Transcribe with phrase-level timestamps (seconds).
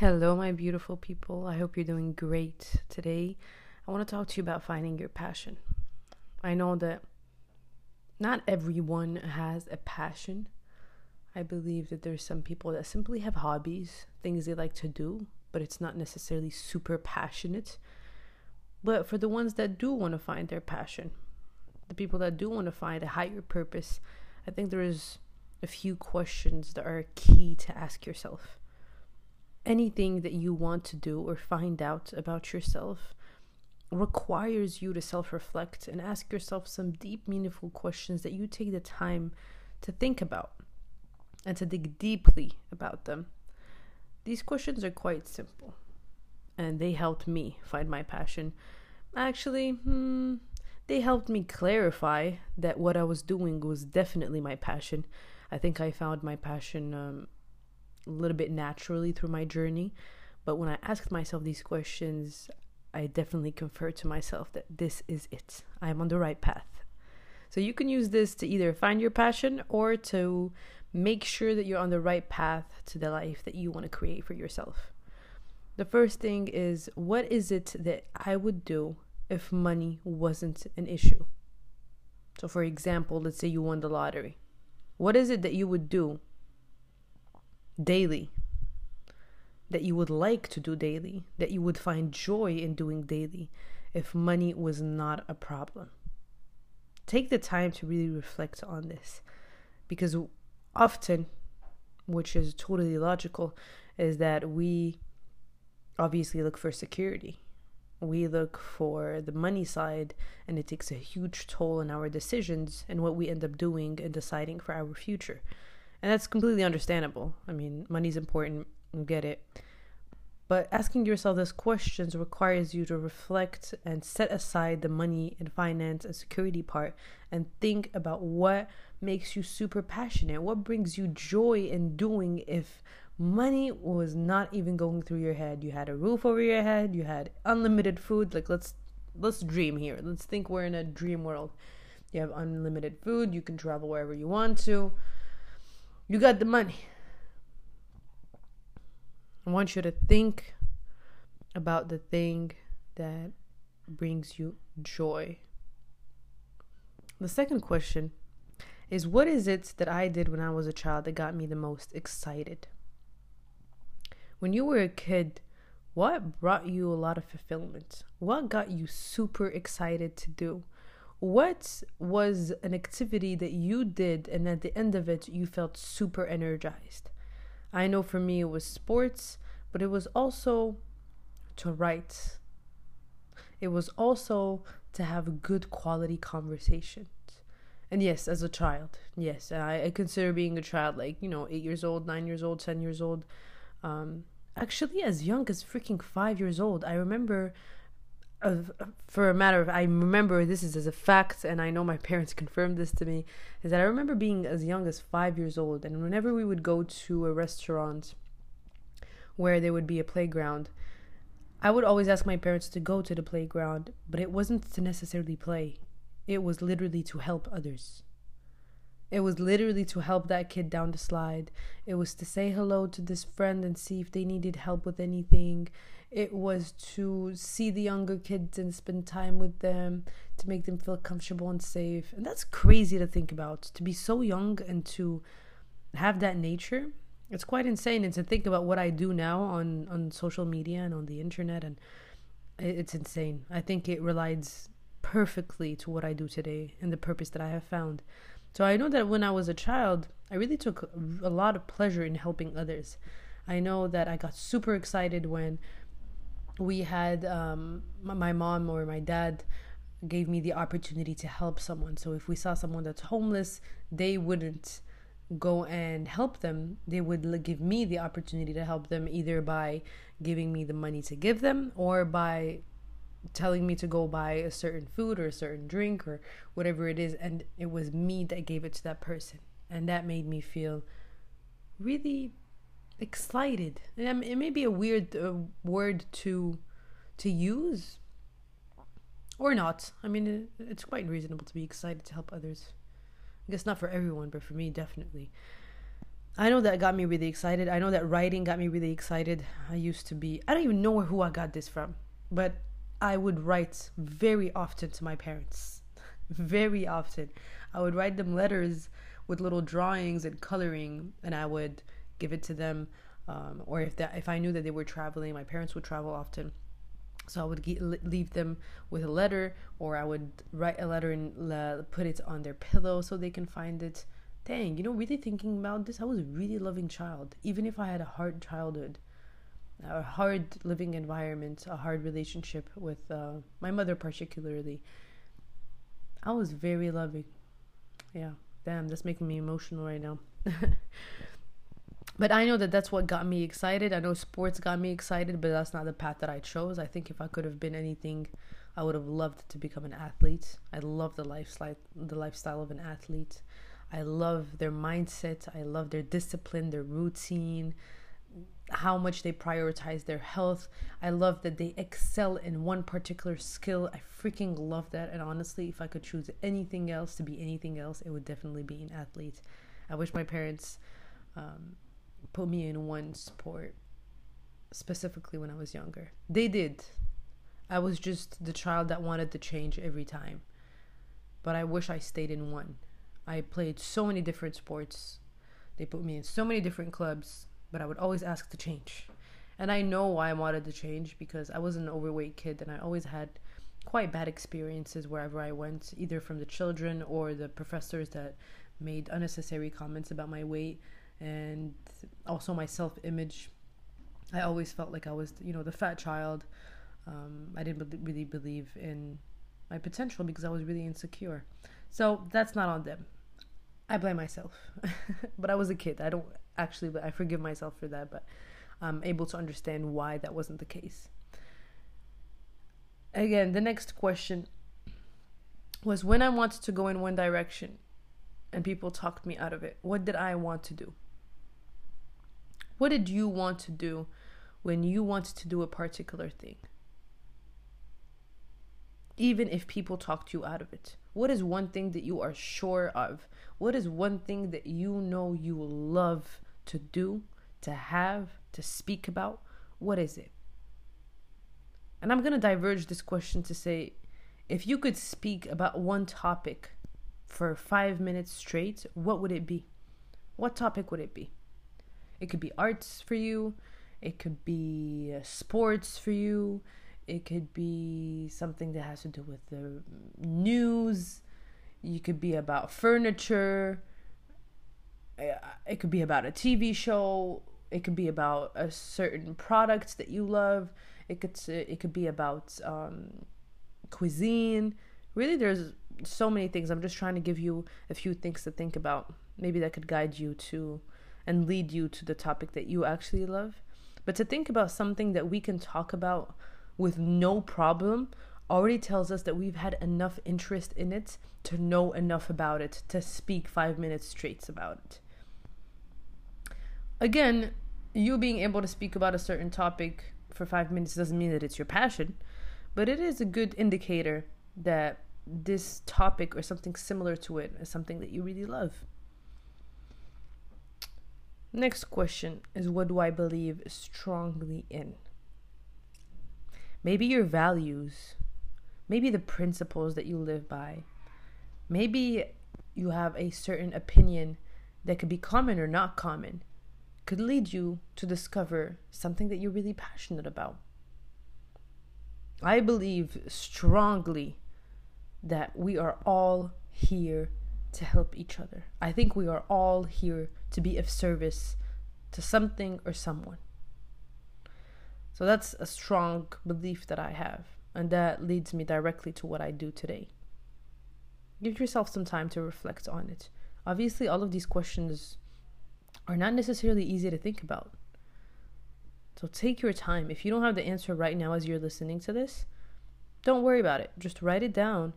[0.00, 1.46] Hello, my beautiful people.
[1.46, 3.36] I hope you're doing great today.
[3.86, 5.58] I want to talk to you about finding your passion.
[6.42, 7.02] I know that
[8.18, 10.48] not everyone has a passion.
[11.36, 15.26] I believe that there's some people that simply have hobbies, things they like to do,
[15.52, 17.76] but it's not necessarily super passionate.
[18.82, 21.10] But for the ones that do want to find their passion,
[21.88, 24.00] the people that do want to find a higher purpose,
[24.48, 25.18] I think there is
[25.62, 28.59] a few questions that are key to ask yourself
[29.66, 33.14] anything that you want to do or find out about yourself
[33.90, 38.72] requires you to self reflect and ask yourself some deep, meaningful questions that you take
[38.72, 39.32] the time
[39.82, 40.52] to think about
[41.44, 43.26] and to dig deeply about them.
[44.24, 45.74] These questions are quite simple
[46.56, 48.52] and they helped me find my passion.
[49.16, 50.34] Actually, hmm,
[50.86, 55.04] they helped me clarify that what I was doing was definitely my passion.
[55.50, 57.28] I think I found my passion um,
[58.06, 59.92] a little bit naturally through my journey.
[60.44, 62.50] But when I asked myself these questions,
[62.92, 65.62] I definitely conferred to myself that this is it.
[65.80, 66.66] I am on the right path.
[67.50, 70.52] So you can use this to either find your passion or to
[70.92, 73.88] make sure that you're on the right path to the life that you want to
[73.88, 74.92] create for yourself.
[75.76, 78.96] The first thing is what is it that I would do
[79.28, 81.24] if money wasn't an issue?
[82.38, 84.38] So, for example, let's say you won the lottery.
[84.96, 86.20] What is it that you would do
[87.82, 88.30] daily
[89.70, 93.50] that you would like to do daily, that you would find joy in doing daily
[93.94, 95.90] if money was not a problem.
[97.06, 99.22] Take the time to really reflect on this
[99.88, 100.16] because
[100.74, 101.26] often,
[102.06, 103.56] which is totally logical,
[103.96, 104.98] is that we
[105.98, 107.38] obviously look for security.
[108.00, 110.14] We look for the money side,
[110.48, 114.00] and it takes a huge toll on our decisions and what we end up doing
[114.02, 115.42] and deciding for our future.
[116.02, 117.34] And that's completely understandable.
[117.46, 119.42] I mean, money's important, you get it.
[120.50, 125.52] But asking yourself those questions requires you to reflect and set aside the money and
[125.52, 126.96] finance and security part
[127.30, 128.68] and think about what
[129.00, 130.42] makes you super passionate.
[130.42, 132.82] What brings you joy in doing if
[133.16, 135.62] money was not even going through your head?
[135.62, 138.34] You had a roof over your head, you had unlimited food.
[138.34, 138.74] Like let's
[139.16, 140.00] let's dream here.
[140.02, 141.52] Let's think we're in a dream world.
[142.10, 144.90] You have unlimited food, you can travel wherever you want to
[146.10, 146.74] you got the money.
[149.46, 150.54] I want you to think
[151.54, 152.50] about the thing
[152.96, 153.30] that
[153.86, 155.38] brings you joy.
[157.20, 158.10] The second question
[158.90, 161.46] is What is it that I did when I was a child that got me
[161.46, 162.66] the most excited?
[164.40, 165.40] When you were a kid,
[165.94, 168.02] what brought you a lot of fulfillment?
[168.18, 170.64] What got you super excited to do?
[171.20, 175.76] What was an activity that you did and at the end of it you felt
[175.76, 177.10] super energized?
[177.72, 179.38] I know for me it was sports,
[179.70, 180.76] but it was also
[181.56, 182.38] to write.
[183.60, 184.62] It was also
[184.94, 187.08] to have good quality conversations.
[187.90, 191.46] And yes, as a child, yes, I, I consider being a child like, you know,
[191.50, 193.24] eight years old, nine years old, 10 years old.
[193.82, 194.24] Um,
[194.56, 196.84] actually, as young as freaking five years old.
[196.84, 197.52] I remember
[199.06, 201.96] for a matter of I remember this is as a fact and I know my
[202.10, 203.26] parents confirmed this to me
[203.62, 206.62] is that I remember being as young as 5 years old and whenever we would
[206.62, 208.14] go to a restaurant
[209.36, 210.70] where there would be a playground
[211.62, 214.80] I would always ask my parents to go to the playground but it wasn't to
[214.80, 215.78] necessarily play
[216.26, 218.02] it was literally to help others
[219.10, 221.50] it was literally to help that kid down the slide.
[221.84, 225.00] It was to say hello to this friend and see if they needed help with
[225.00, 225.68] anything.
[226.10, 230.04] It was to see the younger kids and spend time with them
[230.38, 232.12] to make them feel comfortable and safe.
[232.16, 233.62] And that's crazy to think about.
[233.62, 235.22] To be so young and to
[235.94, 236.88] have that nature.
[237.30, 238.04] It's quite insane.
[238.04, 241.20] And to think about what I do now on, on social media and on the
[241.20, 241.62] internet.
[241.62, 241.78] And
[242.58, 243.46] it's insane.
[243.48, 244.68] I think it relies
[245.02, 248.02] perfectly to what I do today and the purpose that I have found.
[248.56, 250.90] So I know that when I was a child, I really took
[251.22, 252.98] a lot of pleasure in helping others.
[253.46, 255.58] I know that I got super excited when
[256.58, 259.44] we had um, my mom or my dad
[260.06, 261.96] gave me the opportunity to help someone.
[261.96, 263.60] So if we saw someone that's homeless,
[263.92, 264.80] they wouldn't
[265.38, 266.78] go and help them.
[266.86, 269.82] They would give me the opportunity to help them either by
[270.22, 272.60] giving me the money to give them or by
[273.34, 276.20] telling me to go buy a certain food or a certain drink or
[276.54, 279.38] whatever it is and it was me that gave it to that person
[279.68, 280.82] and that made me feel
[281.78, 282.32] really
[283.00, 286.58] excited and it may be a weird uh, word to
[287.16, 287.98] to use
[289.38, 292.72] or not i mean it's quite reasonable to be excited to help others
[293.48, 295.30] i guess not for everyone but for me definitely
[296.38, 297.68] I know that got me really excited.
[297.68, 299.44] I know that writing got me really excited.
[299.68, 301.96] I used to be, I don't even know who I got this from,
[302.30, 302.54] but
[303.00, 305.82] I would write very often to my parents.
[306.30, 307.30] very often.
[307.74, 308.88] I would write them letters
[309.26, 311.82] with little drawings and coloring, and I would
[312.20, 312.86] give it to them.
[313.28, 316.12] Um, or if that if I knew that they were traveling, my parents would travel
[316.12, 316.52] often,
[317.26, 318.56] so I would get, leave them
[318.90, 323.00] with a letter, or I would write a letter and put it on their pillow
[323.00, 324.04] so they can find it.
[324.44, 327.78] Dang, you know, really thinking about this, I was a really loving child, even if
[327.78, 328.98] I had a hard childhood,
[329.86, 334.80] a hard living environment, a hard relationship with uh, my mother particularly.
[336.22, 337.24] I was very loving.
[338.12, 338.32] Yeah,
[338.64, 340.18] damn, that's making me emotional right now.
[342.20, 343.94] but I know that that's what got me excited.
[343.94, 346.78] I know sports got me excited, but that's not the path that I chose.
[346.78, 348.26] I think if I could have been anything,
[348.76, 350.58] I would have loved to become an athlete.
[350.70, 353.40] I love the lifestyle, the lifestyle of an athlete.
[353.90, 355.48] I love their mindset.
[355.56, 357.74] I love their discipline, their routine,
[358.68, 360.68] how much they prioritize their health.
[361.00, 363.88] I love that they excel in one particular skill.
[363.94, 365.08] I freaking love that.
[365.10, 368.62] And honestly, if I could choose anything else to be anything else, it would definitely
[368.62, 369.40] be an athlete.
[369.88, 370.78] I wish my parents
[371.34, 371.76] um,
[372.32, 373.74] put me in one sport
[374.72, 376.12] specifically when I was younger.
[376.28, 376.84] They did.
[377.68, 380.42] I was just the child that wanted to change every time.
[381.42, 382.76] But I wish I stayed in one.
[383.26, 385.20] I played so many different sports.
[385.76, 389.08] They put me in so many different clubs but I would always ask to change.
[389.58, 392.70] And I know why I wanted to change because I was an overweight kid and
[392.70, 393.30] I always had
[393.84, 398.36] quite bad experiences wherever I went, either from the children or the professors that
[398.80, 400.80] made unnecessary comments about my weight
[401.20, 401.74] and
[402.26, 403.50] also my self image.
[404.32, 406.44] I always felt like I was, you know, the fat child.
[407.06, 409.18] Um, I didn't really believe in
[409.70, 411.44] my potential because I was really insecure.
[411.90, 413.06] So that's not on them.
[413.88, 414.52] I blame myself.
[415.38, 416.00] but I was a kid.
[416.00, 416.24] I don't
[416.56, 418.24] actually, but I forgive myself for that, but
[418.80, 421.08] I'm able to understand why that wasn't the case.
[423.12, 424.46] Again, the next question
[425.84, 427.78] was when I wanted to go in one direction
[428.52, 430.92] and people talked me out of it, what did I want to do?
[432.80, 434.06] What did you want to do
[434.62, 436.56] when you wanted to do a particular thing?
[439.18, 440.96] Even if people talked you out of it.
[441.12, 443.28] What is one thing that you are sure of?
[443.58, 447.20] What is one thing that you know you love to do,
[447.60, 449.42] to have, to speak about?
[449.78, 450.30] What is it?
[452.00, 453.92] And I'm going to diverge this question to say
[454.48, 456.70] if you could speak about one topic
[457.26, 459.66] for five minutes straight, what would it be?
[460.36, 461.34] What topic would it be?
[462.20, 463.54] It could be arts for you,
[464.00, 466.60] it could be uh, sports for you,
[467.06, 469.82] it could be something that has to do with the
[470.18, 471.22] news,
[471.82, 473.82] you could be about furniture,
[475.66, 477.42] it could be about a TV show.
[477.70, 480.72] It could be about a certain product that you love.
[481.08, 483.24] It could it could be about um,
[483.90, 484.74] cuisine.
[485.14, 485.72] Really, there's
[486.04, 486.70] so many things.
[486.70, 489.12] I'm just trying to give you a few things to think about.
[489.38, 490.80] Maybe that could guide you to
[491.26, 493.62] and lead you to the topic that you actually love.
[494.04, 496.34] But to think about something that we can talk about
[496.78, 498.08] with no problem
[498.48, 502.82] already tells us that we've had enough interest in it to know enough about it
[502.88, 505.00] to speak five minutes straight about it
[507.00, 507.52] again,
[507.94, 511.42] you being able to speak about a certain topic for five minutes doesn't mean that
[511.42, 512.14] it's your passion,
[512.74, 517.68] but it is a good indicator that this topic or something similar to it is
[517.68, 518.84] something that you really love.
[521.52, 524.94] Next question is what do I believe strongly in?
[526.84, 528.14] Maybe your values,
[528.88, 530.84] maybe the principles that you live by.
[531.68, 532.24] Maybe
[532.74, 534.36] you have a certain opinion
[534.84, 536.42] that could be common or not common
[537.10, 540.56] could lead you to discover something that you're really passionate about.
[542.40, 544.38] I believe strongly
[545.22, 547.30] that we are all here
[547.72, 548.64] to help each other.
[548.80, 551.56] I think we are all here to be of service
[552.12, 553.38] to something or someone.
[555.12, 559.40] So that's a strong belief that I have, and that leads me directly to what
[559.40, 560.08] I do today.
[561.42, 563.28] Give yourself some time to reflect on it.
[563.66, 565.18] Obviously, all of these questions
[566.08, 567.72] are not necessarily easy to think about.
[569.20, 570.10] So take your time.
[570.10, 572.46] If you don't have the answer right now as you're listening to this,
[573.22, 573.90] don't worry about it.
[573.98, 574.94] Just write it down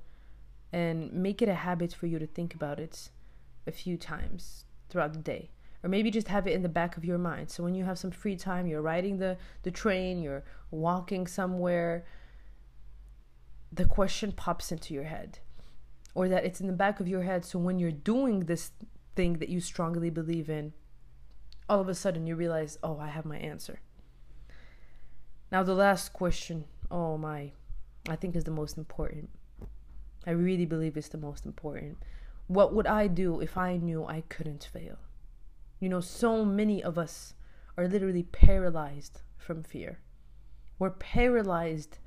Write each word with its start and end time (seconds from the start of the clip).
and 0.73 1.13
make 1.13 1.41
it 1.41 1.47
a 1.47 1.53
habit 1.53 1.93
for 1.93 2.07
you 2.07 2.17
to 2.17 2.25
think 2.25 2.55
about 2.55 2.79
it 2.79 3.09
a 3.67 3.71
few 3.71 3.95
times 3.95 4.65
throughout 4.89 5.13
the 5.13 5.19
day. 5.19 5.51
Or 5.83 5.89
maybe 5.89 6.09
just 6.09 6.29
have 6.29 6.47
it 6.47 6.53
in 6.53 6.63
the 6.63 6.69
back 6.69 6.97
of 6.97 7.05
your 7.05 7.19
mind. 7.19 7.51
So 7.51 7.63
when 7.63 7.75
you 7.75 7.85
have 7.85 7.99
some 7.99 8.09
free 8.09 8.35
time, 8.35 8.65
you're 8.65 8.81
riding 8.81 9.19
the, 9.19 9.37
the 9.61 9.71
train, 9.71 10.21
you're 10.21 10.43
walking 10.71 11.27
somewhere, 11.27 12.05
the 13.71 13.85
question 13.85 14.31
pops 14.31 14.71
into 14.71 14.93
your 14.93 15.03
head. 15.03 15.39
Or 16.15 16.27
that 16.27 16.45
it's 16.45 16.59
in 16.59 16.67
the 16.67 16.73
back 16.73 16.99
of 16.99 17.07
your 17.07 17.21
head. 17.21 17.45
So 17.45 17.59
when 17.59 17.77
you're 17.77 17.91
doing 17.91 18.41
this 18.41 18.71
thing 19.15 19.33
that 19.33 19.49
you 19.49 19.59
strongly 19.59 20.09
believe 20.09 20.49
in, 20.49 20.73
all 21.69 21.81
of 21.81 21.89
a 21.89 21.95
sudden 21.95 22.25
you 22.25 22.35
realize, 22.35 22.79
oh, 22.81 22.97
I 22.97 23.09
have 23.09 23.25
my 23.25 23.37
answer. 23.37 23.79
Now, 25.51 25.61
the 25.61 25.75
last 25.75 26.13
question, 26.13 26.65
oh 26.89 27.17
my, 27.17 27.51
I 28.09 28.15
think 28.15 28.35
is 28.35 28.45
the 28.45 28.51
most 28.51 28.77
important. 28.77 29.29
I 30.25 30.31
really 30.31 30.65
believe 30.65 30.95
it's 30.95 31.09
the 31.09 31.17
most 31.17 31.45
important. 31.45 31.97
What 32.47 32.73
would 32.73 32.87
I 32.87 33.07
do 33.07 33.39
if 33.39 33.57
I 33.57 33.77
knew 33.77 34.05
I 34.05 34.21
couldn't 34.29 34.69
fail? 34.71 34.97
You 35.79 35.89
know, 35.89 36.01
so 36.01 36.45
many 36.45 36.83
of 36.83 36.97
us 36.97 37.33
are 37.77 37.87
literally 37.87 38.23
paralyzed 38.23 39.21
from 39.37 39.63
fear. 39.63 39.99
We're 40.79 40.91
paralyzed 40.91 41.99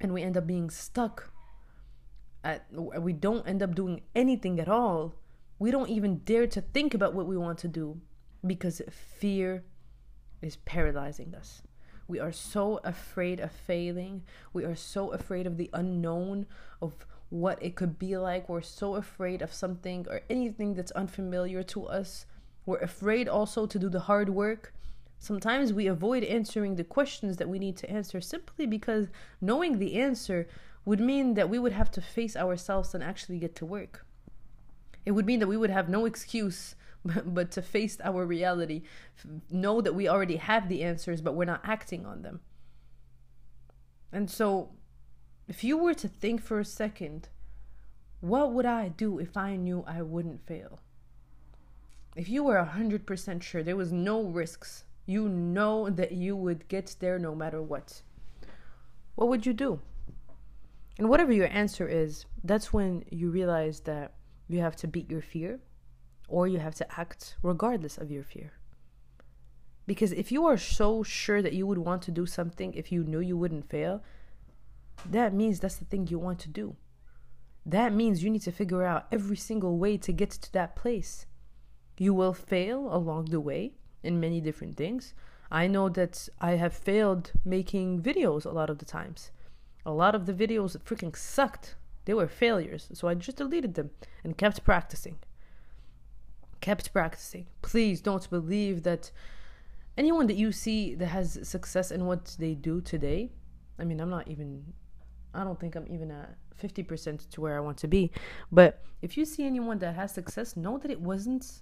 and 0.00 0.12
we 0.14 0.22
end 0.22 0.36
up 0.36 0.46
being 0.46 0.70
stuck 0.70 1.30
at 2.44 2.66
we 2.72 3.12
don't 3.12 3.46
end 3.48 3.62
up 3.62 3.74
doing 3.74 4.02
anything 4.14 4.60
at 4.60 4.68
all. 4.68 5.14
We 5.58 5.70
don't 5.70 5.88
even 5.90 6.18
dare 6.18 6.46
to 6.46 6.60
think 6.60 6.94
about 6.94 7.14
what 7.14 7.26
we 7.26 7.36
want 7.36 7.58
to 7.58 7.68
do 7.68 8.00
because 8.46 8.80
fear 8.90 9.64
is 10.40 10.56
paralyzing 10.56 11.34
us. 11.34 11.62
We 12.08 12.18
are 12.18 12.32
so 12.32 12.80
afraid 12.84 13.38
of 13.38 13.52
failing. 13.52 14.22
We 14.54 14.64
are 14.64 14.74
so 14.74 15.12
afraid 15.12 15.46
of 15.46 15.58
the 15.58 15.68
unknown, 15.74 16.46
of 16.80 17.06
what 17.28 17.62
it 17.62 17.76
could 17.76 17.98
be 17.98 18.16
like. 18.16 18.48
We're 18.48 18.62
so 18.62 18.94
afraid 18.94 19.42
of 19.42 19.52
something 19.52 20.06
or 20.08 20.22
anything 20.30 20.74
that's 20.74 20.90
unfamiliar 20.92 21.62
to 21.64 21.84
us. 21.84 22.24
We're 22.64 22.78
afraid 22.78 23.28
also 23.28 23.66
to 23.66 23.78
do 23.78 23.90
the 23.90 24.00
hard 24.00 24.30
work. 24.30 24.72
Sometimes 25.18 25.74
we 25.74 25.86
avoid 25.86 26.24
answering 26.24 26.76
the 26.76 26.84
questions 26.84 27.36
that 27.36 27.48
we 27.48 27.58
need 27.58 27.76
to 27.76 27.90
answer 27.90 28.22
simply 28.22 28.64
because 28.64 29.08
knowing 29.42 29.78
the 29.78 30.00
answer 30.00 30.48
would 30.86 31.00
mean 31.00 31.34
that 31.34 31.50
we 31.50 31.58
would 31.58 31.72
have 31.72 31.90
to 31.90 32.00
face 32.00 32.36
ourselves 32.36 32.94
and 32.94 33.04
actually 33.04 33.38
get 33.38 33.54
to 33.56 33.66
work. 33.66 34.06
It 35.04 35.10
would 35.10 35.26
mean 35.26 35.40
that 35.40 35.48
we 35.48 35.58
would 35.58 35.70
have 35.70 35.90
no 35.90 36.06
excuse 36.06 36.74
but, 37.24 37.50
to 37.52 37.62
face 37.62 37.98
our 38.02 38.26
reality, 38.26 38.82
know 39.50 39.80
that 39.80 39.94
we 39.94 40.08
already 40.08 40.36
have 40.36 40.68
the 40.68 40.82
answers, 40.82 41.20
but 41.20 41.34
we're 41.34 41.44
not 41.44 41.60
acting 41.64 42.04
on 42.04 42.22
them. 42.22 42.40
And 44.12 44.30
so, 44.30 44.70
if 45.46 45.62
you 45.62 45.78
were 45.78 45.94
to 45.94 46.08
think 46.08 46.42
for 46.42 46.58
a 46.58 46.64
second, 46.64 47.28
what 48.20 48.52
would 48.52 48.66
I 48.66 48.88
do 48.88 49.18
if 49.18 49.36
I 49.36 49.56
knew 49.56 49.84
I 49.86 50.02
wouldn't 50.02 50.46
fail? 50.46 50.80
If 52.16 52.28
you 52.28 52.42
were 52.42 52.56
100% 52.56 53.42
sure 53.42 53.62
there 53.62 53.76
was 53.76 53.92
no 53.92 54.22
risks, 54.22 54.84
you 55.06 55.28
know 55.28 55.88
that 55.88 56.12
you 56.12 56.36
would 56.36 56.68
get 56.68 56.96
there 56.98 57.18
no 57.18 57.34
matter 57.34 57.62
what, 57.62 58.02
what 59.14 59.28
would 59.28 59.46
you 59.46 59.52
do? 59.52 59.80
And 60.98 61.08
whatever 61.08 61.32
your 61.32 61.48
answer 61.48 61.86
is, 61.86 62.26
that's 62.42 62.72
when 62.72 63.04
you 63.10 63.30
realize 63.30 63.80
that 63.80 64.14
you 64.48 64.60
have 64.60 64.74
to 64.76 64.88
beat 64.88 65.10
your 65.10 65.22
fear 65.22 65.60
or 66.28 66.46
you 66.46 66.58
have 66.58 66.74
to 66.76 67.00
act 67.00 67.36
regardless 67.42 67.98
of 67.98 68.10
your 68.10 68.22
fear. 68.22 68.52
Because 69.86 70.12
if 70.12 70.30
you 70.30 70.44
are 70.44 70.58
so 70.58 71.02
sure 71.02 71.40
that 71.40 71.54
you 71.54 71.66
would 71.66 71.78
want 71.78 72.02
to 72.02 72.10
do 72.10 72.26
something 72.26 72.74
if 72.74 72.92
you 72.92 73.02
knew 73.02 73.20
you 73.20 73.38
wouldn't 73.38 73.70
fail, 73.70 74.02
that 75.10 75.32
means 75.32 75.58
that's 75.58 75.76
the 75.76 75.86
thing 75.86 76.06
you 76.06 76.18
want 76.18 76.38
to 76.40 76.50
do. 76.50 76.76
That 77.64 77.94
means 77.94 78.22
you 78.22 78.30
need 78.30 78.42
to 78.42 78.52
figure 78.52 78.84
out 78.84 79.06
every 79.10 79.36
single 79.36 79.78
way 79.78 79.96
to 79.96 80.12
get 80.12 80.30
to 80.30 80.52
that 80.52 80.76
place. 80.76 81.26
You 81.96 82.12
will 82.12 82.34
fail 82.34 82.94
along 82.94 83.26
the 83.26 83.40
way 83.40 83.72
in 84.02 84.20
many 84.20 84.40
different 84.40 84.76
things. 84.76 85.14
I 85.50 85.66
know 85.66 85.88
that 85.88 86.28
I 86.40 86.52
have 86.52 86.74
failed 86.74 87.32
making 87.44 88.02
videos 88.02 88.44
a 88.44 88.50
lot 88.50 88.68
of 88.68 88.78
the 88.78 88.84
times. 88.84 89.30
A 89.86 89.92
lot 89.92 90.14
of 90.14 90.26
the 90.26 90.34
videos 90.34 90.76
freaking 90.82 91.16
sucked. 91.16 91.76
They 92.04 92.12
were 92.12 92.28
failures. 92.28 92.88
So 92.92 93.08
I 93.08 93.14
just 93.14 93.38
deleted 93.38 93.74
them 93.74 93.90
and 94.22 94.36
kept 94.36 94.64
practicing 94.64 95.18
kept 96.60 96.92
practicing. 96.92 97.46
Please 97.62 98.00
don't 98.00 98.28
believe 98.30 98.82
that 98.82 99.10
anyone 99.96 100.26
that 100.28 100.36
you 100.36 100.52
see 100.52 100.94
that 100.94 101.06
has 101.06 101.38
success 101.42 101.90
in 101.90 102.06
what 102.06 102.36
they 102.38 102.54
do 102.54 102.80
today. 102.80 103.30
I 103.78 103.84
mean, 103.84 104.00
I'm 104.00 104.10
not 104.10 104.28
even, 104.28 104.72
I 105.34 105.44
don't 105.44 105.58
think 105.58 105.76
I'm 105.76 105.86
even 105.90 106.10
at 106.10 106.36
50% 106.62 107.30
to 107.30 107.40
where 107.40 107.56
I 107.56 107.60
want 107.60 107.78
to 107.78 107.88
be. 107.88 108.10
But 108.50 108.82
if 109.02 109.16
you 109.16 109.24
see 109.24 109.44
anyone 109.44 109.78
that 109.78 109.94
has 109.94 110.12
success, 110.12 110.56
know 110.56 110.78
that 110.78 110.90
it 110.90 111.00
wasn't 111.00 111.60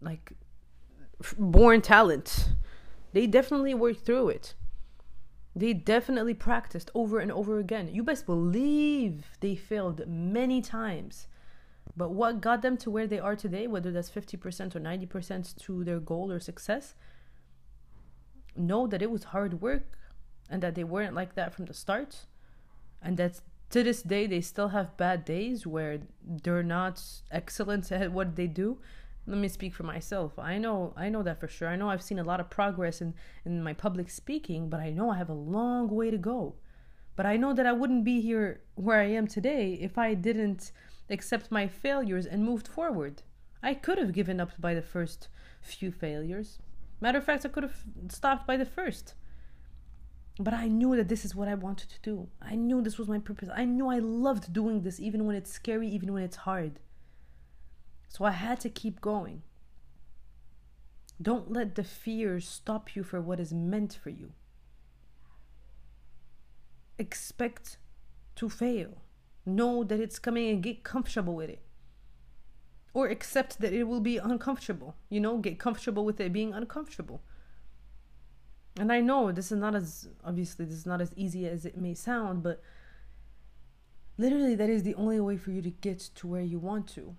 like 0.00 0.32
born 1.38 1.80
talent. 1.80 2.50
They 3.12 3.26
definitely 3.26 3.74
worked 3.74 4.00
through 4.00 4.30
it. 4.30 4.54
They 5.56 5.72
definitely 5.72 6.34
practiced 6.34 6.90
over 6.94 7.20
and 7.20 7.30
over 7.30 7.58
again. 7.58 7.88
You 7.92 8.02
best 8.02 8.26
believe 8.26 9.24
they 9.40 9.54
failed 9.54 10.06
many 10.08 10.60
times. 10.60 11.28
But 11.96 12.10
what 12.10 12.40
got 12.40 12.62
them 12.62 12.76
to 12.78 12.90
where 12.90 13.06
they 13.06 13.18
are 13.18 13.36
today, 13.36 13.66
whether 13.66 13.92
that's 13.92 14.10
50% 14.10 14.74
or 14.74 14.80
90% 14.80 15.56
to 15.58 15.84
their 15.84 16.00
goal 16.00 16.32
or 16.32 16.40
success, 16.40 16.94
know 18.56 18.86
that 18.86 19.02
it 19.02 19.10
was 19.10 19.24
hard 19.24 19.60
work 19.60 19.98
and 20.50 20.62
that 20.62 20.74
they 20.74 20.84
weren't 20.84 21.14
like 21.14 21.34
that 21.34 21.54
from 21.54 21.66
the 21.66 21.74
start. 21.74 22.26
And 23.00 23.16
that 23.16 23.40
to 23.70 23.82
this 23.82 24.02
day, 24.02 24.26
they 24.26 24.40
still 24.40 24.68
have 24.68 24.96
bad 24.96 25.24
days 25.24 25.66
where 25.66 26.00
they're 26.24 26.62
not 26.62 27.02
excellent 27.30 27.90
at 27.92 28.12
what 28.12 28.36
they 28.36 28.46
do. 28.46 28.78
Let 29.26 29.38
me 29.38 29.48
speak 29.48 29.74
for 29.74 29.84
myself. 29.84 30.38
I 30.38 30.58
know 30.58 30.92
I 30.96 31.08
know 31.08 31.22
that 31.22 31.40
for 31.40 31.48
sure. 31.48 31.68
I 31.68 31.76
know 31.76 31.88
I've 31.88 32.02
seen 32.02 32.18
a 32.18 32.24
lot 32.24 32.40
of 32.40 32.50
progress 32.50 33.00
in, 33.00 33.14
in 33.44 33.62
my 33.62 33.72
public 33.72 34.10
speaking, 34.10 34.68
but 34.68 34.80
I 34.80 34.90
know 34.90 35.10
I 35.10 35.16
have 35.16 35.30
a 35.30 35.34
long 35.34 35.88
way 35.88 36.10
to 36.10 36.18
go. 36.18 36.56
But 37.16 37.24
I 37.24 37.36
know 37.36 37.54
that 37.54 37.64
I 37.64 37.72
wouldn't 37.72 38.04
be 38.04 38.20
here 38.20 38.60
where 38.74 39.00
I 39.00 39.06
am 39.06 39.26
today 39.26 39.78
if 39.80 39.96
I 39.96 40.14
didn't 40.14 40.72
accept 41.10 41.50
my 41.50 41.66
failures 41.66 42.26
and 42.26 42.44
moved 42.44 42.68
forward. 42.68 43.22
I 43.62 43.74
could 43.74 43.98
have 43.98 44.12
given 44.12 44.40
up 44.40 44.50
by 44.60 44.74
the 44.74 44.82
first 44.82 45.28
few 45.60 45.90
failures. 45.90 46.58
Matter 47.00 47.18
of 47.18 47.24
fact, 47.24 47.44
I 47.44 47.48
could 47.48 47.62
have 47.62 47.82
stopped 48.08 48.46
by 48.46 48.56
the 48.56 48.64
first. 48.64 49.14
But 50.38 50.54
I 50.54 50.68
knew 50.68 50.96
that 50.96 51.08
this 51.08 51.24
is 51.24 51.34
what 51.34 51.48
I 51.48 51.54
wanted 51.54 51.90
to 51.90 52.00
do. 52.02 52.28
I 52.42 52.56
knew 52.56 52.82
this 52.82 52.98
was 52.98 53.08
my 53.08 53.18
purpose. 53.18 53.48
I 53.54 53.64
knew 53.64 53.88
I 53.88 54.00
loved 54.00 54.52
doing 54.52 54.82
this, 54.82 54.98
even 54.98 55.26
when 55.26 55.36
it's 55.36 55.50
scary, 55.50 55.88
even 55.88 56.12
when 56.12 56.22
it's 56.22 56.36
hard. 56.36 56.80
So 58.08 58.24
I 58.24 58.32
had 58.32 58.60
to 58.60 58.68
keep 58.68 59.00
going. 59.00 59.42
Don't 61.22 61.52
let 61.52 61.76
the 61.76 61.84
fear 61.84 62.40
stop 62.40 62.96
you 62.96 63.04
for 63.04 63.20
what 63.20 63.38
is 63.38 63.52
meant 63.52 63.98
for 64.02 64.10
you. 64.10 64.32
Expect 66.98 67.78
to 68.36 68.48
fail 68.48 69.03
know 69.46 69.84
that 69.84 70.00
it's 70.00 70.18
coming 70.18 70.48
and 70.50 70.62
get 70.62 70.84
comfortable 70.84 71.34
with 71.34 71.50
it. 71.50 71.62
Or 72.92 73.08
accept 73.08 73.60
that 73.60 73.72
it 73.72 73.84
will 73.84 74.00
be 74.00 74.18
uncomfortable 74.18 74.94
you 75.08 75.20
know 75.20 75.38
get 75.38 75.58
comfortable 75.58 76.04
with 76.04 76.20
it 76.20 76.32
being 76.32 76.52
uncomfortable. 76.52 77.22
And 78.78 78.92
i 78.92 79.00
know 79.00 79.32
this 79.32 79.52
is 79.52 79.58
not 79.58 79.74
as 79.74 80.08
obviously 80.24 80.64
this 80.64 80.74
is 80.74 80.86
not 80.86 81.00
as 81.00 81.12
easy 81.16 81.46
as 81.46 81.64
it 81.64 81.76
may 81.76 81.94
sound 81.94 82.42
but 82.42 82.60
literally 84.16 84.54
that 84.54 84.70
is 84.70 84.82
the 84.82 84.94
only 84.94 85.20
way 85.20 85.36
for 85.36 85.50
you 85.50 85.62
to 85.62 85.70
get 85.70 85.98
to 85.98 86.26
where 86.26 86.42
you 86.42 86.58
want 86.58 86.86
to. 86.88 87.16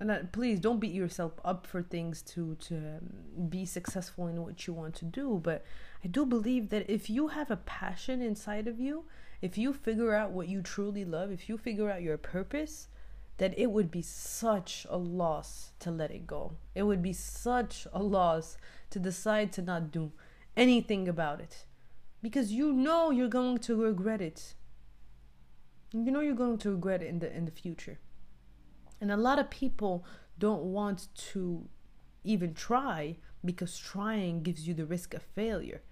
And 0.00 0.10
that, 0.10 0.30
please 0.30 0.60
don't 0.60 0.78
beat 0.78 0.94
yourself 0.94 1.32
up 1.44 1.66
for 1.66 1.82
things 1.82 2.22
to 2.22 2.54
to 2.56 2.76
um, 2.76 3.48
be 3.48 3.64
successful 3.64 4.28
in 4.28 4.42
what 4.42 4.66
you 4.66 4.72
want 4.72 4.94
to 4.96 5.04
do 5.04 5.40
but 5.42 5.64
i 6.04 6.06
do 6.06 6.24
believe 6.24 6.68
that 6.68 6.88
if 6.88 7.10
you 7.10 7.28
have 7.28 7.50
a 7.50 7.56
passion 7.56 8.22
inside 8.22 8.68
of 8.68 8.78
you 8.78 9.04
if 9.40 9.56
you 9.56 9.72
figure 9.72 10.14
out 10.14 10.32
what 10.32 10.48
you 10.48 10.62
truly 10.62 11.04
love, 11.04 11.30
if 11.30 11.48
you 11.48 11.56
figure 11.56 11.90
out 11.90 12.02
your 12.02 12.18
purpose, 12.18 12.88
that 13.38 13.56
it 13.56 13.70
would 13.70 13.90
be 13.90 14.02
such 14.02 14.86
a 14.90 14.96
loss 14.96 15.72
to 15.78 15.90
let 15.90 16.10
it 16.10 16.26
go. 16.26 16.56
It 16.74 16.82
would 16.82 17.02
be 17.02 17.12
such 17.12 17.86
a 17.92 18.02
loss 18.02 18.56
to 18.90 18.98
decide 18.98 19.52
to 19.52 19.62
not 19.62 19.92
do 19.92 20.12
anything 20.56 21.06
about 21.06 21.40
it 21.40 21.64
because 22.20 22.52
you 22.52 22.72
know 22.72 23.10
you're 23.10 23.28
going 23.28 23.58
to 23.58 23.76
regret 23.76 24.20
it. 24.20 24.54
You 25.92 26.10
know 26.10 26.20
you're 26.20 26.34
going 26.34 26.58
to 26.58 26.72
regret 26.72 27.02
it 27.02 27.06
in 27.06 27.20
the 27.20 27.34
in 27.34 27.44
the 27.44 27.52
future. 27.52 27.98
And 29.00 29.12
a 29.12 29.16
lot 29.16 29.38
of 29.38 29.50
people 29.50 30.04
don't 30.38 30.64
want 30.64 31.08
to 31.32 31.68
even 32.24 32.54
try 32.54 33.16
because 33.44 33.78
trying 33.78 34.42
gives 34.42 34.66
you 34.66 34.74
the 34.74 34.84
risk 34.84 35.14
of 35.14 35.22
failure. 35.22 35.82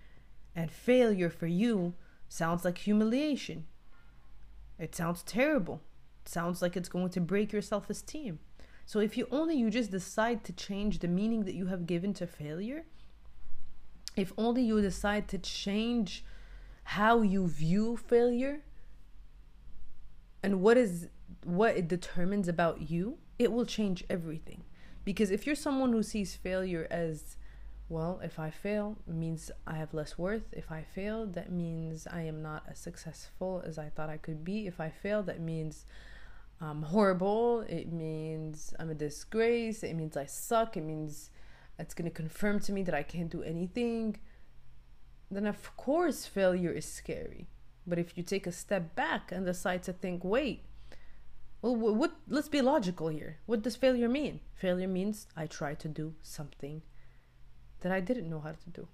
And 0.54 0.70
failure 0.70 1.30
for 1.30 1.46
you 1.46 1.94
Sounds 2.28 2.64
like 2.64 2.78
humiliation. 2.78 3.66
It 4.78 4.94
sounds 4.94 5.22
terrible. 5.22 5.82
It 6.24 6.28
sounds 6.28 6.60
like 6.60 6.76
it's 6.76 6.88
going 6.88 7.10
to 7.10 7.20
break 7.20 7.52
your 7.52 7.62
self 7.62 7.88
esteem. 7.88 8.38
So 8.84 9.00
if 9.00 9.16
you 9.16 9.26
only 9.30 9.56
you 9.56 9.70
just 9.70 9.90
decide 9.90 10.44
to 10.44 10.52
change 10.52 11.00
the 11.00 11.08
meaning 11.08 11.44
that 11.44 11.54
you 11.54 11.66
have 11.66 11.86
given 11.86 12.14
to 12.14 12.26
failure, 12.26 12.84
if 14.16 14.32
only 14.38 14.62
you 14.62 14.80
decide 14.80 15.28
to 15.28 15.38
change 15.38 16.24
how 16.84 17.22
you 17.22 17.48
view 17.48 17.96
failure 17.96 18.60
and 20.42 20.60
what 20.62 20.76
is 20.76 21.08
what 21.44 21.76
it 21.76 21.88
determines 21.88 22.46
about 22.46 22.88
you, 22.88 23.18
it 23.38 23.50
will 23.52 23.66
change 23.66 24.04
everything. 24.08 24.62
Because 25.04 25.30
if 25.30 25.46
you're 25.46 25.56
someone 25.56 25.92
who 25.92 26.02
sees 26.02 26.36
failure 26.36 26.86
as 26.90 27.36
well, 27.88 28.20
if 28.22 28.38
I 28.38 28.50
fail, 28.50 28.96
means 29.06 29.50
I 29.66 29.76
have 29.76 29.94
less 29.94 30.18
worth. 30.18 30.52
If 30.52 30.72
I 30.72 30.82
fail, 30.82 31.26
that 31.26 31.52
means 31.52 32.06
I 32.10 32.22
am 32.22 32.42
not 32.42 32.64
as 32.68 32.78
successful 32.78 33.62
as 33.64 33.78
I 33.78 33.88
thought 33.88 34.10
I 34.10 34.16
could 34.16 34.44
be. 34.44 34.66
If 34.66 34.80
I 34.80 34.90
fail, 34.90 35.22
that 35.24 35.40
means 35.40 35.86
I'm 36.60 36.82
horrible. 36.82 37.60
It 37.68 37.92
means 37.92 38.74
I'm 38.78 38.90
a 38.90 38.94
disgrace. 38.94 39.82
It 39.82 39.94
means 39.94 40.16
I 40.16 40.26
suck. 40.26 40.76
It 40.76 40.82
means 40.82 41.30
it's 41.78 41.94
going 41.94 42.10
to 42.10 42.14
confirm 42.14 42.60
to 42.60 42.72
me 42.72 42.82
that 42.84 42.94
I 42.94 43.02
can't 43.02 43.30
do 43.30 43.42
anything, 43.42 44.16
then 45.30 45.46
of 45.46 45.76
course 45.76 46.24
failure 46.24 46.70
is 46.70 46.90
scary. 46.90 47.48
But 47.86 47.98
if 47.98 48.16
you 48.16 48.22
take 48.22 48.46
a 48.46 48.52
step 48.52 48.96
back 48.96 49.30
and 49.30 49.44
decide 49.44 49.82
to 49.84 49.92
think, 49.92 50.24
wait, 50.24 50.64
well, 51.62 51.76
what? 51.76 52.16
Let's 52.28 52.48
be 52.48 52.60
logical 52.60 53.08
here. 53.08 53.38
What 53.46 53.62
does 53.62 53.76
failure 53.76 54.08
mean? 54.08 54.40
Failure 54.54 54.88
means 54.88 55.26
I 55.36 55.46
try 55.46 55.74
to 55.74 55.88
do 55.88 56.14
something 56.22 56.82
that 57.80 57.92
I 57.92 58.00
didn't 58.00 58.30
know 58.30 58.40
how 58.40 58.52
to 58.52 58.70
do. 58.70 58.88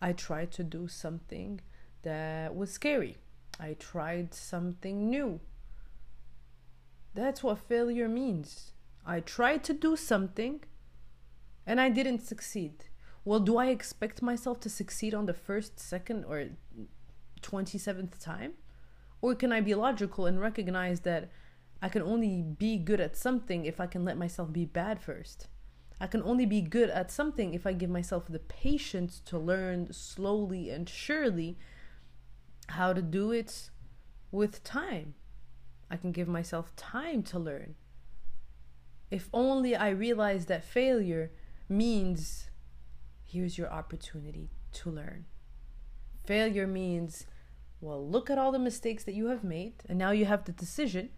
I 0.00 0.12
tried 0.12 0.50
to 0.52 0.64
do 0.64 0.88
something 0.88 1.60
that 2.02 2.54
was 2.54 2.72
scary. 2.72 3.18
I 3.60 3.74
tried 3.74 4.34
something 4.34 5.08
new. 5.08 5.40
That's 7.14 7.42
what 7.42 7.58
failure 7.58 8.08
means. 8.08 8.72
I 9.04 9.20
tried 9.20 9.64
to 9.64 9.72
do 9.72 9.96
something 9.96 10.64
and 11.66 11.80
I 11.80 11.88
didn't 11.88 12.20
succeed. 12.20 12.84
Well, 13.24 13.40
do 13.40 13.56
I 13.56 13.66
expect 13.66 14.22
myself 14.22 14.58
to 14.60 14.68
succeed 14.68 15.14
on 15.14 15.26
the 15.26 15.34
first, 15.34 15.78
second, 15.78 16.24
or 16.24 16.48
27th 17.42 18.18
time? 18.18 18.54
Or 19.20 19.34
can 19.36 19.52
I 19.52 19.60
be 19.60 19.74
logical 19.74 20.26
and 20.26 20.40
recognize 20.40 21.00
that 21.00 21.30
I 21.80 21.88
can 21.88 22.02
only 22.02 22.42
be 22.42 22.78
good 22.78 23.00
at 23.00 23.16
something 23.16 23.64
if 23.64 23.80
I 23.80 23.86
can 23.86 24.04
let 24.04 24.18
myself 24.18 24.52
be 24.52 24.64
bad 24.64 25.00
first? 25.00 25.46
I 26.02 26.08
can 26.08 26.24
only 26.24 26.46
be 26.46 26.62
good 26.62 26.90
at 26.90 27.12
something 27.12 27.54
if 27.54 27.64
I 27.64 27.72
give 27.72 27.88
myself 27.88 28.24
the 28.28 28.40
patience 28.40 29.22
to 29.26 29.38
learn 29.38 29.92
slowly 29.92 30.68
and 30.68 30.88
surely 30.88 31.56
how 32.70 32.92
to 32.92 33.00
do 33.00 33.30
it 33.30 33.70
with 34.32 34.64
time. 34.64 35.14
I 35.88 35.96
can 35.96 36.10
give 36.10 36.26
myself 36.26 36.74
time 36.74 37.22
to 37.22 37.38
learn. 37.38 37.76
If 39.12 39.28
only 39.32 39.76
I 39.76 39.90
realize 39.90 40.46
that 40.46 40.64
failure 40.64 41.30
means 41.68 42.50
here's 43.22 43.56
your 43.56 43.70
opportunity 43.70 44.50
to 44.72 44.90
learn. 44.90 45.26
Failure 46.26 46.66
means, 46.66 47.26
well, 47.80 48.04
look 48.04 48.28
at 48.28 48.38
all 48.38 48.50
the 48.50 48.58
mistakes 48.58 49.04
that 49.04 49.14
you 49.14 49.28
have 49.28 49.44
made, 49.44 49.74
and 49.88 50.00
now 50.00 50.10
you 50.10 50.24
have 50.24 50.46
the 50.46 50.52
decision, 50.52 51.10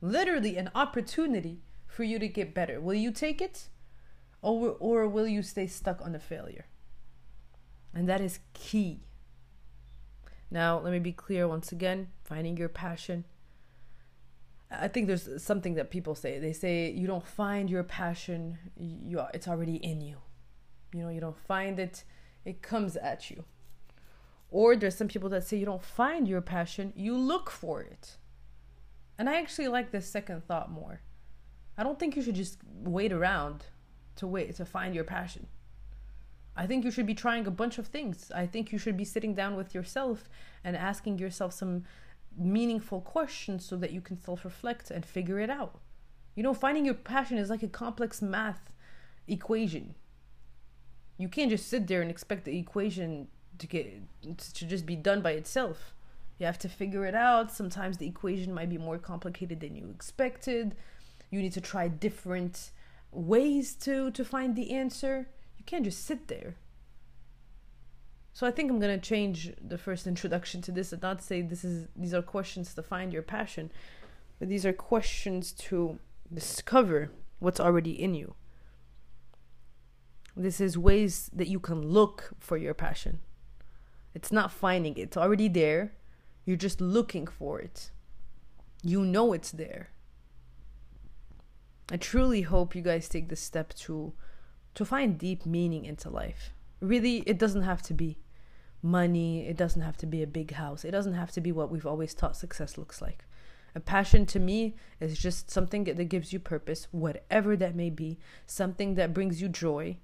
literally 0.00 0.56
an 0.56 0.70
opportunity 0.74 1.60
for 1.86 2.04
you 2.04 2.18
to 2.18 2.26
get 2.26 2.54
better. 2.54 2.80
Will 2.80 2.94
you 2.94 3.10
take 3.10 3.42
it? 3.42 3.68
Or, 4.44 4.76
or 4.78 5.08
will 5.08 5.26
you 5.26 5.42
stay 5.42 5.66
stuck 5.66 6.02
on 6.02 6.12
the 6.12 6.18
failure? 6.18 6.66
And 7.94 8.06
that 8.08 8.20
is 8.20 8.40
key. 8.52 9.00
Now, 10.50 10.78
let 10.78 10.92
me 10.92 10.98
be 10.98 11.12
clear 11.12 11.48
once 11.48 11.72
again 11.72 12.08
finding 12.24 12.58
your 12.58 12.68
passion. 12.68 13.24
I 14.70 14.88
think 14.88 15.06
there's 15.06 15.42
something 15.42 15.74
that 15.74 15.90
people 15.90 16.14
say. 16.14 16.38
They 16.38 16.52
say 16.52 16.90
you 16.90 17.06
don't 17.06 17.26
find 17.26 17.70
your 17.70 17.84
passion, 17.84 18.58
you, 18.76 19.22
it's 19.32 19.48
already 19.48 19.76
in 19.76 20.02
you. 20.02 20.18
You 20.92 21.02
know, 21.02 21.08
you 21.08 21.20
don't 21.20 21.38
find 21.38 21.78
it, 21.78 22.04
it 22.44 22.60
comes 22.60 22.96
at 22.96 23.30
you. 23.30 23.44
Or 24.50 24.76
there's 24.76 24.96
some 24.96 25.08
people 25.08 25.30
that 25.30 25.44
say 25.44 25.56
you 25.56 25.64
don't 25.64 25.82
find 25.82 26.28
your 26.28 26.42
passion, 26.42 26.92
you 26.94 27.16
look 27.16 27.50
for 27.50 27.80
it. 27.80 28.18
And 29.16 29.28
I 29.28 29.38
actually 29.38 29.68
like 29.68 29.90
this 29.90 30.06
second 30.06 30.44
thought 30.44 30.70
more. 30.70 31.00
I 31.78 31.82
don't 31.82 31.98
think 31.98 32.14
you 32.14 32.22
should 32.22 32.34
just 32.34 32.58
wait 32.82 33.12
around 33.12 33.66
to 34.16 34.26
wait 34.26 34.54
to 34.56 34.64
find 34.64 34.94
your 34.94 35.04
passion. 35.04 35.46
I 36.56 36.66
think 36.66 36.84
you 36.84 36.90
should 36.90 37.06
be 37.06 37.14
trying 37.14 37.46
a 37.46 37.50
bunch 37.50 37.78
of 37.78 37.88
things. 37.88 38.30
I 38.34 38.46
think 38.46 38.70
you 38.70 38.78
should 38.78 38.96
be 38.96 39.04
sitting 39.04 39.34
down 39.34 39.56
with 39.56 39.74
yourself 39.74 40.28
and 40.62 40.76
asking 40.76 41.18
yourself 41.18 41.52
some 41.52 41.84
meaningful 42.36 43.00
questions 43.00 43.64
so 43.64 43.76
that 43.76 43.92
you 43.92 44.00
can 44.00 44.20
self 44.20 44.44
reflect 44.44 44.90
and 44.90 45.04
figure 45.04 45.40
it 45.40 45.50
out. 45.50 45.80
You 46.36 46.42
know, 46.42 46.54
finding 46.54 46.84
your 46.84 46.94
passion 46.94 47.38
is 47.38 47.50
like 47.50 47.62
a 47.62 47.68
complex 47.68 48.22
math 48.22 48.70
equation 49.26 49.94
you 51.16 51.28
can't 51.28 51.50
just 51.50 51.68
sit 51.68 51.86
there 51.86 52.02
and 52.02 52.10
expect 52.10 52.44
the 52.44 52.58
equation 52.58 53.28
to 53.58 53.66
get 53.66 54.02
to 54.38 54.66
just 54.66 54.84
be 54.84 54.96
done 54.96 55.20
by 55.20 55.32
itself 55.32 55.94
you 56.38 56.46
have 56.46 56.58
to 56.58 56.68
figure 56.68 57.06
it 57.06 57.14
out 57.14 57.52
sometimes 57.52 57.98
the 57.98 58.06
equation 58.06 58.52
might 58.52 58.68
be 58.68 58.78
more 58.78 58.98
complicated 58.98 59.60
than 59.60 59.76
you 59.76 59.88
expected 59.90 60.74
you 61.30 61.40
need 61.40 61.52
to 61.52 61.60
try 61.60 61.86
different 61.86 62.70
ways 63.14 63.74
to 63.74 64.10
to 64.10 64.24
find 64.24 64.56
the 64.56 64.72
answer 64.72 65.28
you 65.56 65.64
can't 65.64 65.84
just 65.84 66.04
sit 66.04 66.28
there 66.28 66.56
so 68.32 68.46
i 68.46 68.50
think 68.50 68.70
i'm 68.70 68.80
going 68.80 68.98
to 68.98 69.08
change 69.08 69.52
the 69.62 69.78
first 69.78 70.06
introduction 70.06 70.60
to 70.60 70.72
this 70.72 70.92
and 70.92 71.02
not 71.02 71.22
say 71.22 71.40
this 71.40 71.64
is 71.64 71.88
these 71.96 72.14
are 72.14 72.22
questions 72.22 72.74
to 72.74 72.82
find 72.82 73.12
your 73.12 73.22
passion 73.22 73.70
but 74.38 74.48
these 74.48 74.66
are 74.66 74.72
questions 74.72 75.52
to 75.52 75.98
discover 76.32 77.10
what's 77.38 77.60
already 77.60 77.92
in 77.92 78.14
you 78.14 78.34
this 80.36 80.60
is 80.60 80.76
ways 80.76 81.30
that 81.32 81.48
you 81.48 81.60
can 81.60 81.82
look 81.82 82.32
for 82.40 82.56
your 82.56 82.74
passion. 82.74 83.20
It's 84.14 84.32
not 84.32 84.52
finding 84.52 84.96
it, 84.96 85.02
it's 85.02 85.16
already 85.16 85.48
there. 85.48 85.92
You're 86.44 86.56
just 86.56 86.80
looking 86.80 87.26
for 87.26 87.60
it. 87.60 87.90
You 88.82 89.04
know 89.04 89.32
it's 89.32 89.50
there. 89.50 89.90
I 91.90 91.96
truly 91.96 92.42
hope 92.42 92.74
you 92.74 92.82
guys 92.82 93.08
take 93.08 93.28
the 93.28 93.36
step 93.36 93.74
to 93.74 94.14
to 94.74 94.84
find 94.84 95.18
deep 95.18 95.46
meaning 95.46 95.84
into 95.84 96.10
life. 96.10 96.52
Really, 96.80 97.18
it 97.18 97.38
doesn't 97.38 97.62
have 97.62 97.82
to 97.82 97.94
be 97.94 98.18
money, 98.82 99.46
it 99.46 99.56
doesn't 99.56 99.82
have 99.82 99.96
to 99.98 100.06
be 100.06 100.22
a 100.22 100.26
big 100.26 100.52
house. 100.52 100.84
It 100.84 100.90
doesn't 100.90 101.14
have 101.14 101.30
to 101.32 101.40
be 101.40 101.52
what 101.52 101.70
we've 101.70 101.86
always 101.86 102.12
thought 102.12 102.36
success 102.36 102.76
looks 102.76 103.00
like. 103.00 103.24
A 103.74 103.80
passion 103.80 104.26
to 104.26 104.38
me 104.38 104.76
is 105.00 105.18
just 105.18 105.50
something 105.50 105.84
that 105.84 106.04
gives 106.08 106.32
you 106.32 106.38
purpose, 106.38 106.86
whatever 106.90 107.56
that 107.56 107.74
may 107.74 107.90
be, 107.90 108.18
something 108.46 108.94
that 108.94 109.14
brings 109.14 109.40
you 109.40 109.48
joy, 109.48 109.96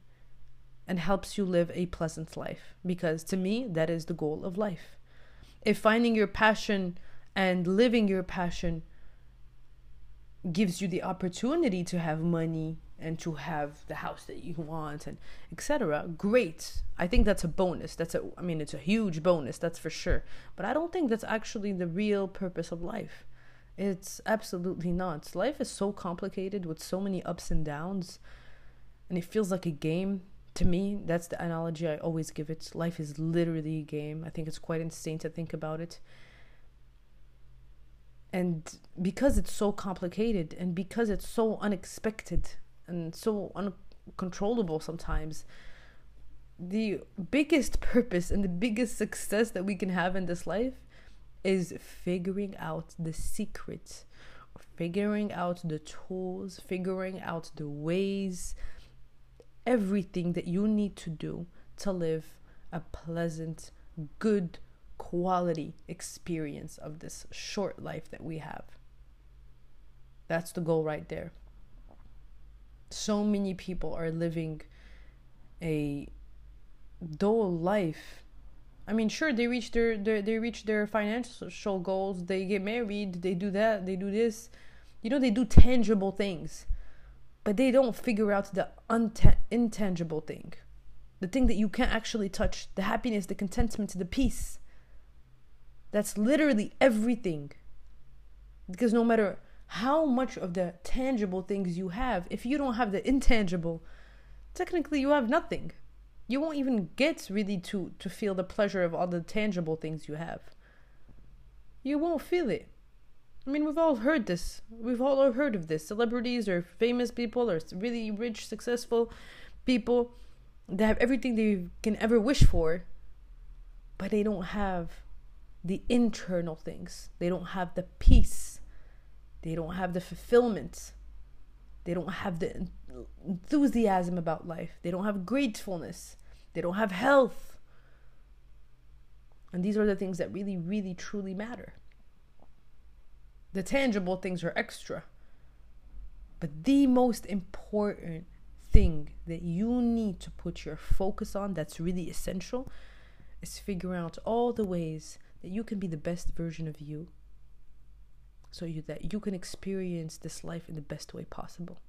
and 0.89 0.99
helps 0.99 1.39
you 1.39 1.45
live 1.45 1.71
a 1.75 1.87
pleasant 1.87 2.37
life. 2.37 2.75
Because 2.85 3.23
to 3.25 3.37
me, 3.37 3.67
that 3.71 3.91
is 3.91 4.07
the 4.07 4.15
goal 4.15 4.45
of 4.45 4.59
life. 4.59 4.97
If 5.63 5.79
finding 5.79 6.15
your 6.15 6.27
passion 6.27 6.99
and 7.37 7.67
living 7.67 8.09
your 8.09 8.23
passion 8.23 8.83
gives 10.53 10.81
you 10.81 10.89
the 10.89 11.03
opportunity 11.03 11.85
to 11.85 11.99
have 11.99 12.21
money 12.21 12.79
and 12.99 13.19
to 13.19 13.35
have 13.35 13.87
the 13.87 13.97
house 13.97 14.25
that 14.25 14.45
you 14.45 14.55
want 14.55 15.07
and 15.07 15.19
etc 15.53 16.07
great 16.17 16.83
i 16.99 17.07
think 17.07 17.25
that's 17.25 17.45
a 17.45 17.49
bonus 17.49 17.95
that's 17.95 18.15
a 18.15 18.23
i 18.39 18.43
mean 18.43 18.61
it's 18.61 18.75
a 18.75 18.79
huge 18.79 19.23
bonus 19.23 19.59
that's 19.59 19.79
for 19.79 19.91
sure 19.91 20.25
but 20.57 20.65
i 20.65 20.73
don't 20.73 20.93
think 20.93 21.11
that's 21.11 21.25
actually 21.25 21.73
the 21.73 21.87
real 21.87 22.27
purpose 22.29 22.73
of 22.73 22.83
life 22.83 23.27
it's 23.77 24.21
absolutely 24.27 24.93
not 24.93 25.35
life 25.35 25.61
is 25.61 25.71
so 25.71 25.93
complicated 25.93 26.67
with 26.67 26.83
so 26.83 27.01
many 27.01 27.23
ups 27.25 27.51
and 27.51 27.65
downs 27.65 28.19
and 29.09 29.19
it 29.19 29.25
feels 29.25 29.51
like 29.51 29.67
a 29.67 29.71
game 29.71 30.23
to 30.55 30.65
me, 30.65 30.99
that's 31.05 31.29
the 31.29 31.43
analogy 31.43 31.89
I 31.89 31.97
always 31.97 32.31
give 32.31 32.51
it. 32.51 32.71
Life 32.75 33.01
is 33.01 33.19
literally 33.19 33.79
a 33.79 33.83
game. 33.83 34.25
I 34.27 34.31
think 34.31 34.49
it's 34.49 34.59
quite 34.59 34.81
insane 34.81 35.19
to 35.21 35.29
think 35.29 35.53
about 35.53 35.81
it. 35.81 36.01
And 38.33 38.77
because 39.01 39.39
it's 39.39 39.53
so 39.53 39.73
complicated 39.73 40.55
and 40.59 40.75
because 40.75 41.11
it's 41.11 41.29
so 41.29 41.59
unexpected 41.61 42.51
and 42.87 43.15
so 43.15 43.53
uncontrollable 43.57 44.81
sometimes, 44.81 45.45
the 46.59 47.01
biggest 47.31 47.81
purpose 47.81 48.31
and 48.31 48.45
the 48.45 48.49
biggest 48.49 48.97
success 48.97 49.51
that 49.51 49.65
we 49.65 49.75
can 49.75 49.89
have 49.89 50.15
in 50.15 50.27
this 50.27 50.47
life 50.47 50.75
is 51.43 51.75
figuring 51.81 52.55
out 52.59 52.95
the 52.99 53.13
secrets, 53.13 54.05
figuring 54.77 55.33
out 55.33 55.61
the 55.65 55.79
tools, 55.79 56.61
figuring 56.67 57.21
out 57.21 57.51
the 57.57 57.69
ways 57.69 58.55
everything 59.67 60.33
that 60.35 60.47
you 60.47 60.67
need 60.69 60.97
to 60.97 61.11
do 61.11 61.47
to 61.77 61.93
live 61.93 62.27
a 62.73 62.81
pleasant, 62.81 63.71
good 64.19 64.59
quality 65.11 65.75
experience 65.89 66.79
of 66.79 67.01
this 67.01 67.27
short 67.31 67.83
life 67.83 68.11
that 68.11 68.23
we 68.23 68.39
have. 68.39 68.65
That's 70.29 70.53
the 70.53 70.61
goal 70.61 70.85
right 70.85 71.09
there. 71.09 71.33
So 72.91 73.25
many 73.25 73.55
people 73.55 73.95
are 73.95 74.11
living 74.11 74.63
a 75.63 76.09
dull 77.17 77.53
life. 77.53 78.23
I 78.87 78.93
mean, 78.93 79.09
sure, 79.09 79.33
they 79.33 79.47
reach 79.47 79.73
their, 79.73 79.97
their 79.97 80.23
they 80.23 80.39
reach 80.39 80.65
their 80.65 80.87
financial 80.87 81.79
goals. 81.81 82.25
They 82.25 82.45
get 82.45 82.63
married. 82.63 83.23
They 83.23 83.35
do 83.35 83.51
that. 83.51 83.87
They 83.87 83.97
do 83.97 84.11
this. 84.11 84.51
You 85.03 85.11
know, 85.11 85.19
they 85.19 85.31
do 85.31 85.45
tangible 85.45 86.13
things 86.13 86.67
but 87.45 87.57
they 87.57 87.73
don't 87.73 87.97
figure 87.97 88.33
out 88.33 88.55
the 88.55 88.69
unta- 88.89 89.37
intangible 89.51 90.21
thing 90.21 90.53
the 91.21 91.27
thing 91.27 91.49
that 91.49 91.57
you 91.57 91.69
can't 91.69 91.93
actually 91.93 92.29
touch 92.29 92.69
the 92.75 92.83
happiness 92.83 93.27
the 93.27 93.35
contentment 93.35 93.91
the 93.99 94.05
peace 94.05 94.60
that's 95.91 96.17
literally 96.17 96.73
everything 96.81 97.51
because 98.71 98.93
no 98.93 99.05
matter 99.05 99.39
how 99.67 100.05
much 100.05 100.37
of 100.37 100.55
the 100.55 100.75
tangible 100.83 101.43
things 101.43 101.77
you 101.77 101.91
have 101.91 102.27
if 102.31 102.45
you 102.45 102.59
don't 102.59 102.75
have 102.75 102.93
the 102.93 103.07
intangible 103.09 103.83
technically 104.55 105.01
you 105.01 105.11
have 105.11 105.29
nothing 105.29 105.73
you 106.29 106.41
won't 106.41 106.57
even 106.57 106.91
get 106.97 107.29
really 107.31 107.59
to 107.59 107.93
to 107.99 108.09
feel 108.09 108.35
the 108.35 108.45
pleasure 108.45 108.83
of 108.83 108.95
all 108.95 109.07
the 109.07 109.21
tangible 109.21 109.77
things 109.77 110.09
you 110.09 110.15
have 110.15 110.41
you 111.83 111.99
won't 111.99 112.23
feel 112.23 112.51
it 112.51 112.69
I 113.47 113.51
mean, 113.51 113.65
we've 113.65 113.79
all 113.79 113.97
heard 113.97 114.27
this. 114.27 114.61
We've 114.71 115.01
all 115.01 115.33
heard 115.33 115.55
of 115.55 115.67
this. 115.67 115.87
Celebrities 115.87 116.49
or 116.49 116.63
famous 116.63 117.11
people 117.11 117.51
or 117.51 117.59
really 117.75 118.11
rich, 118.11 118.47
successful 118.47 119.11
people, 119.65 120.13
they 120.69 120.85
have 120.85 120.99
everything 120.99 121.35
they 121.35 121.67
can 121.83 121.97
ever 121.97 122.21
wish 122.21 122.45
for, 122.45 122.85
but 123.99 124.11
they 124.11 124.23
don't 124.23 124.43
have 124.43 124.91
the 125.65 125.83
internal 125.89 126.55
things. 126.55 127.11
They 127.19 127.29
don't 127.29 127.49
have 127.49 127.75
the 127.75 127.85
peace. 127.99 128.61
They 129.43 129.55
don't 129.55 129.75
have 129.75 129.93
the 129.93 130.01
fulfillment. 130.01 130.93
They 131.85 131.95
don't 131.95 132.13
have 132.13 132.39
the 132.39 132.69
enthusiasm 133.27 134.19
about 134.19 134.47
life. 134.47 134.79
They 134.83 134.91
don't 134.91 135.05
have 135.05 135.27
gratefulness. 135.27 136.17
They 136.53 136.61
don't 136.61 136.75
have 136.75 136.93
health. 136.93 137.57
And 139.53 139.65
these 139.65 139.77
are 139.77 139.87
the 139.87 139.97
things 139.97 140.19
that 140.19 140.33
really, 140.33 140.57
really, 140.57 140.95
truly 140.95 141.35
matter. 141.35 141.75
The 143.53 143.63
tangible 143.63 144.17
things 144.17 144.45
are 144.45 144.53
extra. 144.55 145.05
But 146.39 146.65
the 146.65 146.87
most 146.87 147.27
important 147.27 148.27
thing 148.71 149.11
that 149.27 149.43
you 149.43 149.83
need 149.83 150.21
to 150.21 150.31
put 150.31 150.65
your 150.65 150.77
focus 150.77 151.35
on 151.35 151.55
that's 151.55 151.81
really 151.81 152.09
essential 152.09 152.71
is 153.43 153.59
figuring 153.59 153.99
out 153.99 154.19
all 154.25 154.53
the 154.53 154.65
ways 154.65 155.19
that 155.43 155.51
you 155.51 155.65
can 155.65 155.79
be 155.79 155.87
the 155.87 155.97
best 155.97 156.31
version 156.37 156.69
of 156.69 156.81
you 156.81 157.09
so 158.51 158.65
you, 158.65 158.83
that 158.83 159.13
you 159.13 159.21
can 159.21 159.35
experience 159.35 160.17
this 160.17 160.45
life 160.45 160.69
in 160.69 160.75
the 160.75 160.81
best 160.81 161.15
way 161.15 161.25
possible. 161.25 161.81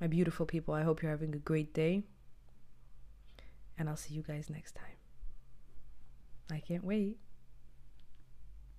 My 0.00 0.06
beautiful 0.06 0.46
people, 0.46 0.74
I 0.74 0.82
hope 0.82 1.02
you're 1.02 1.10
having 1.10 1.34
a 1.34 1.38
great 1.38 1.72
day. 1.72 2.02
And 3.78 3.88
I'll 3.88 3.96
see 3.96 4.14
you 4.14 4.22
guys 4.22 4.48
next 4.50 4.74
time. 4.74 4.96
I 6.50 6.60
can't 6.60 6.84
wait. 6.84 7.18